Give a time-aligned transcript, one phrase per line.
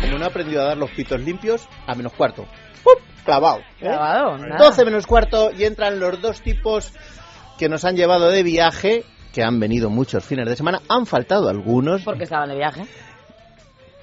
[0.00, 2.46] como no he aprendido a dar los pitos limpios, a menos cuarto.
[2.82, 2.94] ¡Pum!
[3.24, 3.58] Clavado.
[3.58, 3.64] ¿eh?
[3.80, 4.56] Clavado, nada.
[4.58, 6.92] 12 menos cuarto y entran los dos tipos
[7.58, 10.80] que nos han llevado de viaje, que han venido muchos fines de semana.
[10.88, 12.02] Han faltado algunos.
[12.02, 12.86] Porque estaban de viaje.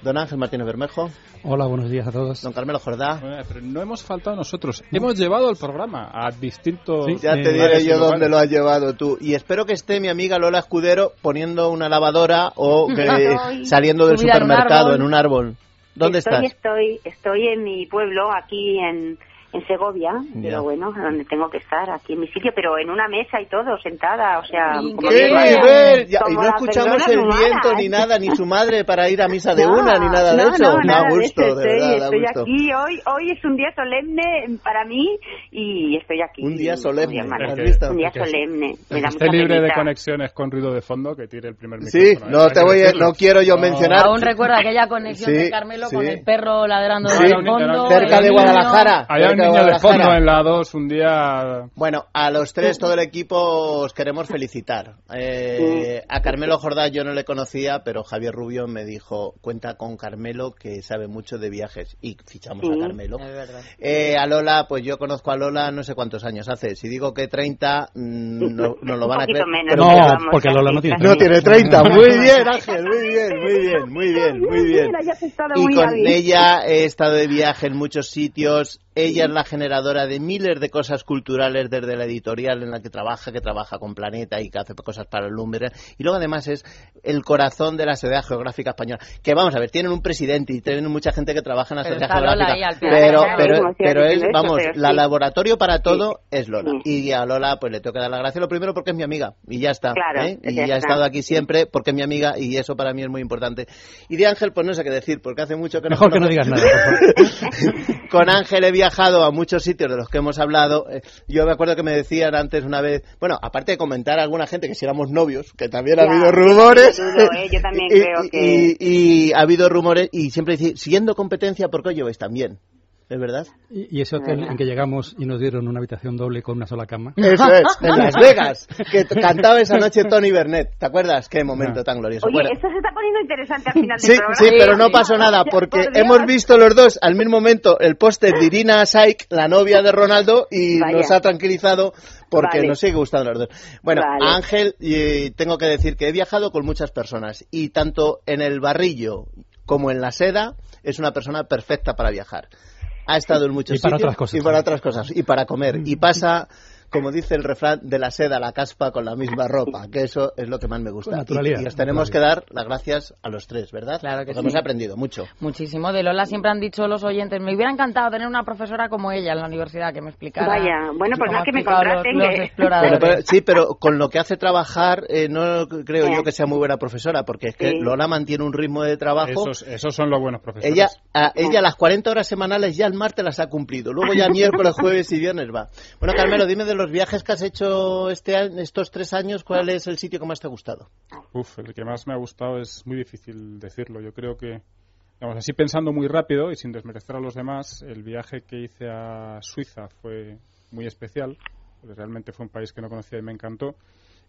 [0.02, 1.10] Don Ángel Martínez Bermejo,
[1.42, 2.40] Hola, buenos días a todos.
[2.42, 3.18] don Carmelo Jordá.
[3.20, 4.82] Bueno, Pero no hemos faltado nosotros.
[4.92, 7.06] Hemos llevado el programa a distintos.
[7.20, 7.98] Ya Eh, te diré yo lugares.
[8.10, 9.18] dónde lo has llevado tú.
[9.20, 14.18] Y espero que esté mi amiga Lola Escudero poniendo una lavadora o que saliendo del
[14.18, 15.56] supermercado en un árbol.
[15.98, 16.52] ¿Dónde estoy, estás?
[16.52, 19.18] Estoy, estoy en mi pueblo, aquí en,
[19.52, 20.40] en Segovia, Ya.
[20.42, 23.46] pero bueno, donde tengo que estar, aquí en mi sitio, pero en una mesa y
[23.46, 24.72] todo, sentada, o sea...
[24.80, 26.06] ¡Qué como ¡Qué que- nivel!
[26.08, 27.38] Ya, y no escuchamos el humanas.
[27.40, 30.32] viento ni nada, ni su madre para ir a misa de No, una, ni nada
[30.32, 30.62] de no, eso.
[30.62, 32.40] No, da nada de gusto, eso, de estoy, verdad, da estoy gusto.
[32.42, 34.22] aquí, hoy, hoy es un día solemne
[34.62, 35.18] para mí
[35.50, 36.44] y estoy aquí.
[36.44, 37.90] Un día solemne, Un día, ¿has que- visto?
[37.90, 40.82] un día que- solemne, me El da esté mucha libre de conexiones con ruido de
[40.82, 42.30] fondo, que tire el primer Sí, micrófono.
[42.38, 42.50] no ¿eh?
[42.52, 43.62] te Hay que voy a, no quiero yo No.
[43.62, 44.06] mencionar.
[44.06, 46.10] Aún recuerda aquella conexión Sí, de Carmelo con sí.
[46.12, 47.88] el perro ladrando Sí, de fondo.
[47.88, 48.28] cerca de.
[48.30, 49.06] Guadalajara.
[49.38, 51.68] Niño de fondo en la 2 un día.
[51.74, 54.96] Bueno, a los tres, todo el equipo, os queremos felicitar.
[55.14, 59.96] Eh, a Carmelo Jordá yo no le conocía, pero Javier Rubio me dijo, cuenta con
[59.96, 61.96] Carmelo que sabe mucho de viajes.
[62.00, 62.80] Y fichamos a.
[62.80, 63.18] Carmelo.
[63.78, 66.74] Eh, a Lola, pues yo conozco a Lola no sé cuántos años hace.
[66.74, 69.46] Si digo que 30, mm, no, no lo van a creer.
[69.46, 71.18] menos, No, vamos, porque Lola no tiene ya no sí.
[71.18, 71.82] tiene 30.
[71.88, 74.90] Muy bien, Ángel, muy bien, muy bien, muy bien, muy bien.
[75.56, 78.80] Y con ella he estado de viaje en muchos sitios.
[78.98, 82.90] Ella es la generadora de miles de cosas culturales desde la editorial en la que
[82.90, 85.70] trabaja, que trabaja con Planeta y que hace cosas para el Lumber.
[85.98, 86.64] Y luego además es
[87.04, 88.98] el corazón de la Sociedad Geográfica Española.
[89.22, 91.84] Que vamos a ver, tienen un presidente y tienen mucha gente que trabaja en la
[91.84, 92.76] Sociedad Geográfica.
[92.80, 94.96] pero, pero, pero es, vamos, pero la sí.
[94.96, 96.72] laboratorio para todo es Lola.
[96.84, 97.06] Sí.
[97.06, 98.40] Y a Lola pues le tengo que dar la gracia.
[98.40, 99.92] Lo primero porque es mi amiga y ya está.
[99.92, 100.40] Claro, ¿eh?
[100.42, 103.02] Y ya ya ha estado aquí siempre porque es mi amiga y eso para mí
[103.02, 103.68] es muy importante.
[104.08, 106.18] Y de Ángel pues no sé qué decir porque hace mucho que no Mejor que
[106.18, 106.62] no digas nada.
[107.16, 108.08] por favor.
[108.10, 108.87] con Ángel he viajado
[109.24, 110.86] a muchos sitios de los que hemos hablado.
[110.90, 114.22] Eh, Yo me acuerdo que me decían antes una vez, bueno, aparte de comentar a
[114.22, 116.96] alguna gente que si éramos novios, que también ha Ya, habido yo rumores.
[116.96, 117.48] dudo, ¿eh?
[117.52, 121.68] Yo también y, creo y- que- y ha habido rumores y siempre dice, siguiendo competencia,
[121.68, 122.58] ¿por qué os lleváis tan bien?
[123.10, 123.46] ¿Es verdad?
[123.70, 126.66] Y, y ese hotel en que llegamos y nos dieron una habitación doble con una
[126.66, 127.14] sola cama.
[127.16, 130.76] Eso es, en Las Vegas, que cantaba esa noche Tony Burnett.
[130.76, 131.26] ¿Te acuerdas?
[131.30, 131.84] Qué momento Ah.
[131.84, 132.26] tan glorioso.
[132.26, 134.36] Oye, esto se está poniendo interesante al final Sí, del programa.
[134.36, 137.96] sí, pero no pasó nada porque Por hemos visto los dos al mismo momento el
[137.96, 140.98] póster de Irina Saik, la novia de Ronaldo, y Vaya.
[140.98, 141.94] nos ha tranquilizado
[142.28, 142.68] porque Vale.
[142.68, 143.78] nos sigue gustando los dos.
[143.82, 144.36] Bueno, Vale.
[144.36, 148.60] Ángel, y tengo que decir que he viajado con muchas personas y tanto en el
[148.60, 149.28] barrillo
[149.64, 152.48] como en la seda es una persona perfecta para viajar.
[153.08, 155.16] Ha estado en muchos Y para sitios otras cosas y para otras cosas.
[155.16, 155.80] Y para comer.
[155.84, 156.46] Y pasa
[156.90, 160.02] como dice el refrán, de la seda a la caspa con la misma ropa, que
[160.02, 161.24] eso es lo que más me gusta.
[161.28, 164.00] Y, y os tenemos que dar las gracias a los tres, ¿verdad?
[164.00, 164.40] Claro que Porque sí.
[164.40, 165.24] hemos aprendido mucho.
[165.40, 165.92] Muchísimo.
[165.92, 169.32] De Lola siempre han dicho los oyentes, me hubiera encantado tener una profesora como ella
[169.32, 170.46] en la universidad que me explicara.
[170.46, 172.98] Vaya, bueno, pues ha que me los- contraten, los que- exploradores.
[172.98, 176.14] Pero, pero- sí, pero con lo que hace trabajar, eh, no creo Sí.
[176.14, 177.80] yo que sea muy buena profesora, porque es que Sí.
[177.80, 179.30] Lola mantiene un ritmo de trabajo.
[179.50, 180.72] Esos, esos son los buenos profesores.
[180.74, 183.92] Ella, a, ella las 40 horas semanales ya el martes las ha cumplido.
[183.92, 185.68] Luego ya miércoles, jueves y viernes va.
[186.00, 189.86] Bueno, Carmelo, dime de los viajes que has hecho este estos tres años, ¿cuál es
[189.86, 190.88] el sitio que más te ha gustado?
[191.32, 194.00] Uf, el que más me ha gustado es muy difícil decirlo.
[194.00, 194.62] Yo creo que,
[195.20, 198.88] digamos así pensando muy rápido y sin desmerecer a los demás, el viaje que hice
[198.88, 200.38] a Suiza fue
[200.70, 201.36] muy especial.
[201.80, 203.74] porque Realmente fue un país que no conocía y me encantó.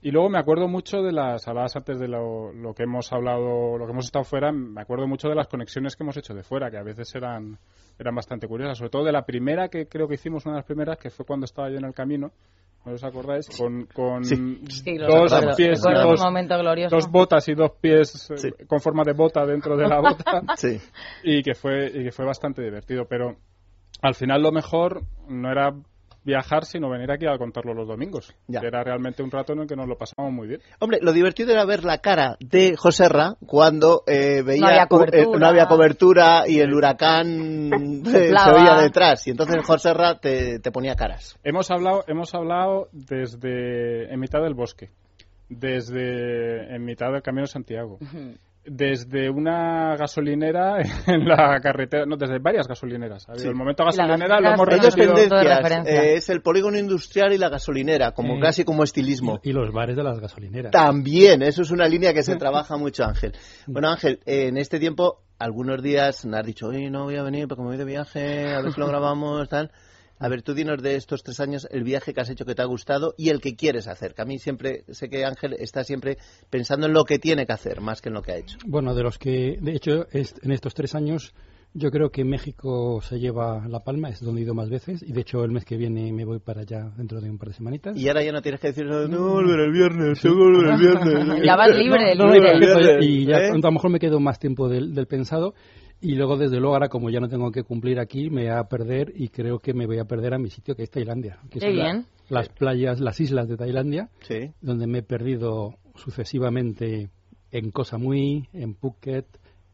[0.02, 3.78] Y luego me acuerdo mucho de las, hablabas antes de lo, lo que hemos hablado,
[3.78, 6.44] lo que hemos estado fuera, me acuerdo mucho de las conexiones que hemos hecho de
[6.44, 7.58] fuera, que a veces eran,
[7.98, 8.78] eran bastante curiosas.
[8.78, 11.26] Sobre todo de la primera que creo que hicimos, una de las primeras, que fue
[11.26, 12.32] cuando estaba yo en el camino,
[12.86, 13.50] ¿no os acordáis?
[13.58, 14.36] Con, con Sí.
[14.98, 15.56] Dos recuerdo.
[15.58, 16.16] pies, Recuerdo
[16.90, 18.50] dos, botas y dos pies eh, Sí.
[18.68, 20.80] con forma de bota dentro de la bota Sí.
[21.26, 23.36] y que fue y que fue bastante divertido pero
[24.02, 25.74] al final lo mejor no era
[26.24, 28.60] viajar sino venir aquí a contarlo los domingos Ya.
[28.60, 31.14] que era realmente un rato en el que nos lo pasamos muy bien Hombre, lo
[31.14, 35.40] divertido era ver la cara de Joserra cuando eh, veía No había eh, cobertura.
[35.40, 38.54] no había cobertura y el huracán eh, se Soplaba.
[38.62, 39.26] oía detrás.
[39.28, 41.38] Y entonces Joserra te, te ponía caras.
[41.44, 44.90] hemos hablado hemos hablado desde en mitad del bosque
[45.64, 47.98] desde en mitad del camino de Santiago
[48.72, 50.78] Desde una gasolinera
[51.08, 53.28] en la carretera, no, desde varias gasolineras.
[53.28, 53.50] Ha habido Sí.
[53.50, 54.68] El momento gasolinera lo hemos
[55.58, 56.04] referencia.
[56.04, 59.40] eh, es el polígono industrial y la gasolinera, como Eh, casi como estilismo.
[59.44, 60.72] Y los bares de las gasolineras.
[60.72, 63.34] También, eso es una línea que se trabaja mucho, Ángel.
[63.68, 67.24] Bueno, Ángel, eh, en este tiempo, algunos días me has dicho, oye, no voy a
[67.24, 69.72] venir porque me voy de viaje, a ver si lo grabamos, tal.
[70.22, 72.62] A ver, tú dinos de estos tres años el viaje que has hecho que te
[72.62, 74.14] ha gustado y el que quieres hacer.
[74.14, 76.18] Que a mí siempre, sé que Ángel está siempre
[76.50, 78.58] pensando en lo que tiene que hacer, más que en lo que ha hecho.
[78.66, 81.34] Bueno, de los que, de hecho, en estos tres años,
[81.74, 85.12] yo creo que México se lleva la palma, es donde he ido más veces, y
[85.14, 87.54] de hecho el mes que viene me voy para allá dentro de un par de
[87.56, 87.96] semanitas.
[87.98, 90.80] Y ahora ya no tienes que decir, no, volver el viernes, tengo que volver el
[90.80, 91.46] viernes.
[91.46, 93.50] Ya vas libre, No, no, Viernes, y ya ¿eh?
[93.52, 95.54] a lo mejor me quedo más tiempo del, del pensado.
[96.02, 98.64] Y luego, desde luego, ahora como ya no tengo que cumplir aquí, me voy a
[98.64, 101.40] perder y creo que me voy a perder a mi sitio, que es Tailandia.
[101.52, 102.06] Que Qué son la- bien.
[102.30, 104.50] las playas, las islas de Tailandia, Sí.
[104.62, 107.10] donde me he perdido sucesivamente
[107.52, 109.26] en Koh Samui, en Phuket,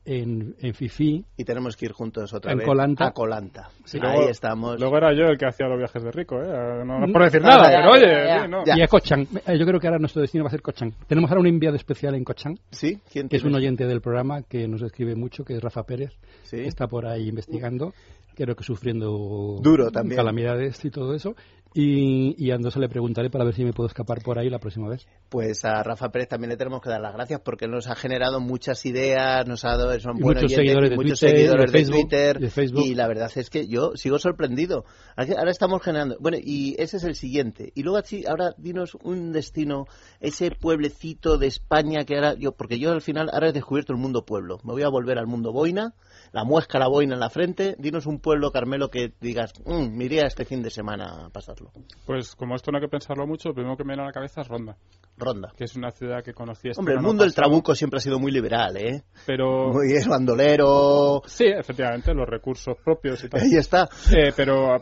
[0.06, 1.26] en, en Fifi.
[1.38, 3.08] Y tenemos que ir juntos otra En vez Koh Lanta.
[3.08, 3.70] a Colanta.
[3.84, 3.98] Sí.
[4.02, 4.80] Ahí Luego- estamos.
[4.80, 6.84] Luego era yo el que hacía los viajes de rico, ¿eh?
[6.86, 8.44] No, no por decir nada, ya, pero oye, ya, ya.
[8.44, 8.66] sí, no.
[8.66, 8.78] Ya.
[8.78, 9.28] Y a Koh Chang.
[9.48, 10.92] Eh, Yo creo que ahora nuestro destino va a ser Koh Chang.
[11.08, 13.00] Tenemos ahora un enviado especial en Koh Chang, ¿Sí?
[13.12, 16.12] ¿Quién que es un oyente del programa que nos escribe mucho, que es Rafa Pérez.
[16.44, 16.58] Sí.
[16.58, 17.94] que está por ahí investigando,
[18.36, 20.18] creo que sufriendo Duro también.
[20.18, 21.36] calamidades y todo eso.
[21.78, 24.60] Y, y a Andosa le preguntaré para ver si me puedo escapar por ahí la
[24.60, 25.06] próxima vez.
[25.28, 28.40] Pues a Rafa Pérez también le tenemos que dar las gracias porque nos ha generado
[28.40, 31.78] muchas ideas, nos ha dado son Y buen muchos seguidores de muchos Twitter, seguidores de
[31.78, 32.86] de, Facebook, Twitter de Facebook.
[32.86, 34.86] y la verdad es que yo sigo sorprendido.
[35.18, 37.74] Ahora estamos generando, bueno, y ese es el siguiente.
[37.76, 38.00] Y luego
[38.30, 39.86] ahora dinos un destino,
[40.22, 44.00] ese pueblecito de España que ahora yo, porque yo al final ahora he descubierto el
[44.00, 44.60] mundo pueblo.
[44.64, 45.94] Me voy a volver al mundo boina,
[46.32, 47.76] la muesca la boina en la frente.
[47.80, 51.65] Dinos un pueblo, Carmelo, que digas, "Mm, me iría este fin de semana a pasarlo.
[52.06, 54.12] Pues como esto no hay que pensarlo mucho, lo primero que me viene a la
[54.12, 54.76] cabeza es Ronda,
[55.18, 55.52] Ronda.
[55.58, 58.20] que es una ciudad que conocí este Hombre, el mundo del trabuco siempre ha sido
[58.20, 59.04] muy liberal, ¿eh?
[59.26, 61.22] Pero Muy bien, bandolero.
[61.26, 63.42] sí, efectivamente, los recursos propios y tal.
[63.42, 63.88] Ahí está.
[64.16, 64.78] Eh, pero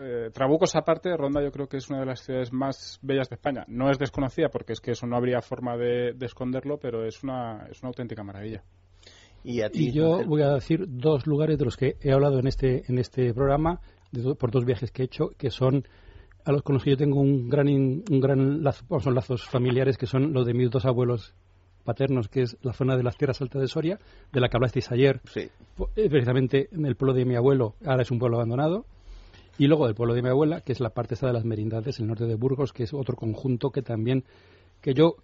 [0.00, 3.36] eh, Trabucos aparte, Ronda yo creo que es una de las ciudades más bellas de
[3.36, 3.64] España.
[3.68, 7.22] No es desconocida porque es que eso no habría forma de, de esconderlo, pero es
[7.22, 8.62] una, es una auténtica maravilla.
[9.44, 9.88] Y a ti.
[9.88, 10.28] Y yo Ángel.
[10.28, 13.80] voy a decir dos lugares de los que he hablado en este, en este programa,
[14.10, 15.86] de por dos viajes que he hecho, que son
[16.44, 19.44] a los con los que yo tengo un gran, un gran lazo, bueno, son lazos
[19.44, 21.34] familiares, que son los de mis dos abuelos
[21.84, 23.98] paternos, que es la zona de las tierras altas de Soria,
[24.32, 25.48] de la que hablasteis ayer, Sí.
[25.76, 28.86] Fu- eh, precisamente en el pueblo de mi abuelo, ahora es un pueblo abandonado,
[29.58, 31.98] y luego del pueblo de mi abuela, que es la parte esta de las merindades,
[32.00, 34.24] el norte de Burgos, que es otro conjunto que también,
[34.80, 35.16] que yo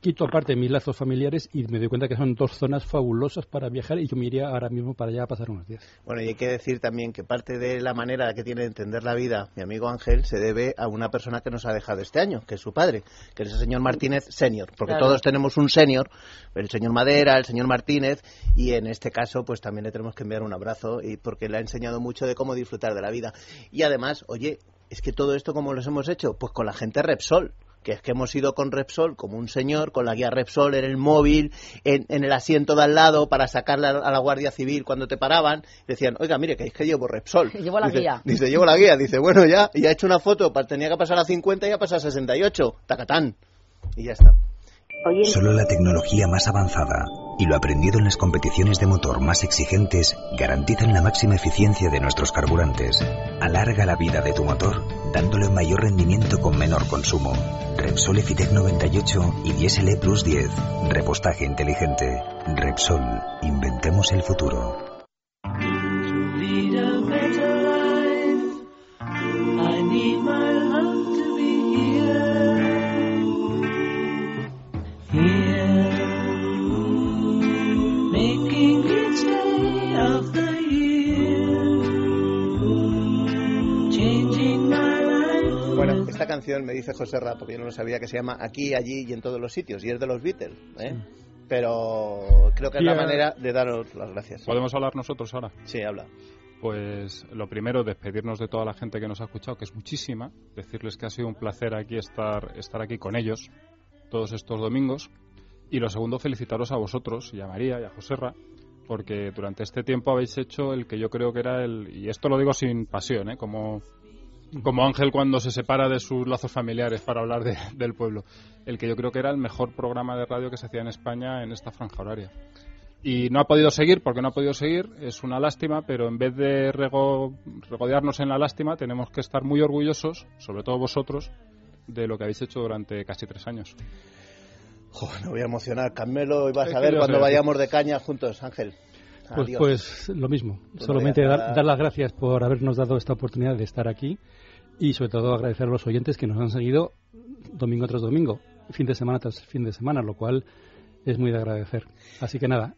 [0.00, 3.68] quito aparte mis lazos familiares y me doy cuenta que son dos zonas fabulosas para
[3.68, 5.84] viajar y yo me iría ahora mismo para allá a pasar unos días.
[6.04, 9.04] Bueno, y hay que decir también que parte de la manera que tiene de entender
[9.04, 12.20] la vida mi amigo Ángel se debe a una persona que nos ha dejado este
[12.20, 13.02] año, que es su padre,
[13.34, 15.06] que es el señor Martínez senior, porque Claro.
[15.06, 16.08] todos tenemos un senior,
[16.54, 18.22] el señor Madera, el señor Martínez,
[18.56, 21.58] y en este caso pues también le tenemos que enviar un abrazo y porque le
[21.58, 23.32] ha enseñado mucho de cómo disfrutar de la vida.
[23.70, 24.58] Y además, oye,
[24.88, 27.52] es que todo esto cómo los hemos hecho, pues con la gente Repsol.
[27.82, 30.84] Que es que hemos ido con Repsol como un señor, con la guía Repsol en
[30.84, 31.52] el móvil,
[31.84, 35.16] en, en el asiento de al lado para sacarla a la Guardia Civil cuando te
[35.16, 35.64] paraban.
[35.86, 37.50] Decían, oiga, mire, que es que llevo Repsol.
[37.60, 38.22] Llevo la dice, guía.
[38.24, 38.96] Dice, llevo la guía.
[38.96, 41.78] Dice, bueno, ya, y ha hecho una foto, tenía que pasar a 50 y ha
[41.78, 42.76] pasado a 68.
[42.86, 43.36] Tacatán.
[43.96, 44.34] Y ya está.
[45.06, 47.06] Oye, Solo la tecnología más avanzada
[47.38, 52.00] y lo aprendido en las competiciones de motor más exigentes garantizan la máxima eficiencia de
[52.00, 53.00] nuestros carburantes.
[53.40, 57.32] Alarga la vida de tu motor dándole un mayor rendimiento con menor consumo.
[57.76, 60.48] Repsol Efitec 98 y Diesel E Plus 10.
[60.88, 62.22] Repostaje inteligente.
[62.56, 63.02] Repsol.
[63.42, 64.99] Inventemos el futuro.
[86.50, 89.04] Canción me dice José Ra, porque yo no lo sabía, que se llama Aquí, Allí
[89.06, 90.58] y en todos los sitios, y es de los Beatles.
[90.80, 90.96] ¿eh?
[91.48, 92.20] Pero
[92.54, 94.44] creo que es la manera de daros las gracias.
[94.44, 95.50] ¿Podemos hablar nosotros ahora?
[95.64, 96.06] Sí, habla.
[96.60, 100.30] Pues lo primero, despedirnos de toda la gente que nos ha escuchado, que es muchísima,
[100.54, 103.50] decirles que ha sido un placer aquí estar, estar aquí con ellos
[104.10, 105.10] todos estos domingos.
[105.70, 108.34] Y lo segundo, felicitaros a vosotros y a María y a Joserra,
[108.86, 112.28] porque durante este tiempo habéis hecho el que yo creo que era el, y esto
[112.28, 113.36] lo digo sin pasión, ¿eh?
[113.36, 113.82] como,
[114.62, 118.24] como Ángel cuando se separa de sus lazos familiares para hablar de- del pueblo,
[118.66, 120.88] el que yo creo que era el mejor programa de radio que se hacía en
[120.88, 122.30] España en esta franja horaria
[123.02, 126.18] y no ha podido seguir porque no ha podido seguir, es una lástima, pero en
[126.18, 127.34] vez de rego-
[127.70, 131.30] regodearnos en la lástima, tenemos que estar muy orgullosos, sobre todo vosotros,
[131.86, 133.74] de lo que habéis hecho durante casi tres años.
[134.92, 137.22] Joder, me voy a emocionar, Carmelo, y vas a ver cuando sé.
[137.22, 138.74] vayamos de caña juntos, Ángel.
[139.34, 140.58] Pues, pues lo mismo.
[140.72, 144.18] Pues Solamente dar las gracias por habernos dado esta oportunidad de estar aquí
[144.80, 146.94] y sobre todo agradecer a los oyentes que nos han seguido
[147.52, 150.44] domingo tras domingo, fin de semana tras fin de semana, lo cual
[151.04, 151.86] es muy de agradecer.
[152.20, 152.74] Así que nada,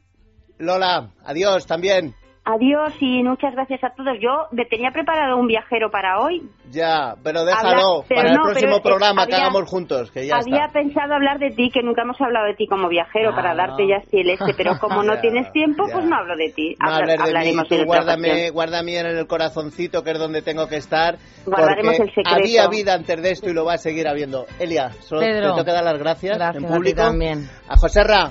[0.59, 2.15] Lola, adiós también.
[2.45, 4.19] Adiós y muchas gracias a todos.
[4.21, 6.43] Yo me tenía preparado un viajero para hoy.
[6.73, 10.27] Ya, pero déjalo Habla- pero para el próximo pero, programa que había- hagamos juntos, que
[10.27, 10.73] ya Había está.
[10.73, 13.59] pensado hablar de ti, que nunca hemos hablado de ti como viajero, Ah, para no.
[13.59, 15.93] darte ya así el este, pero como no tienes tiempo, ya.
[15.95, 16.75] pues no hablo de ti.
[16.81, 20.19] No Habla- de mí, hablaremos tú en otra guárdame, guárdame en el corazoncito, que es
[20.19, 21.19] donde tengo que estar.
[21.47, 22.31] Guardaremos el secreto.
[22.31, 24.47] Había vida antes de esto y lo va a seguir habiendo.
[24.59, 27.03] Elia, solo Pedro, te tengo que dar las gracias, gracias en a ti público.
[27.03, 27.49] también.
[27.69, 28.31] A Joserra,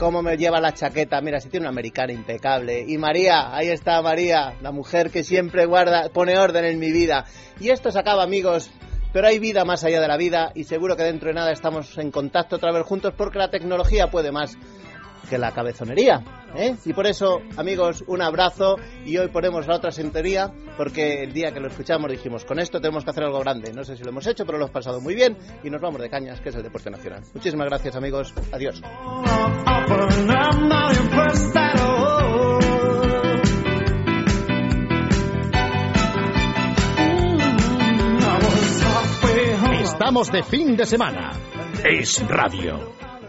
[0.00, 1.20] cómo me lleva la chaqueta.
[1.20, 2.86] Mira, si tiene una americana impecable.
[2.88, 7.26] Y María, ahí está María, la mujer que siempre guarda, pone orden en mi vida.
[7.60, 8.70] Y esto se acaba, amigos.
[9.12, 11.98] Pero hay vida más allá de la vida y seguro que dentro de nada estamos
[11.98, 14.56] en contacto otra vez juntos porque la tecnología puede más
[15.30, 16.22] que la cabezonería.
[16.56, 16.74] ¿eh?
[16.84, 21.52] Y por eso, amigos, un abrazo y hoy ponemos la otra sintonía porque el día
[21.52, 23.72] que lo escuchamos dijimos, con esto tenemos que hacer algo grande.
[23.72, 26.00] No sé si lo hemos hecho, pero lo hemos pasado muy bien y nos vamos
[26.02, 27.22] de cañas, que es el deporte nacional.
[27.32, 28.34] Muchísimas gracias, amigos.
[28.52, 28.82] Adiós.
[39.80, 41.30] Estamos de fin de semana.
[41.84, 43.19] Es radio.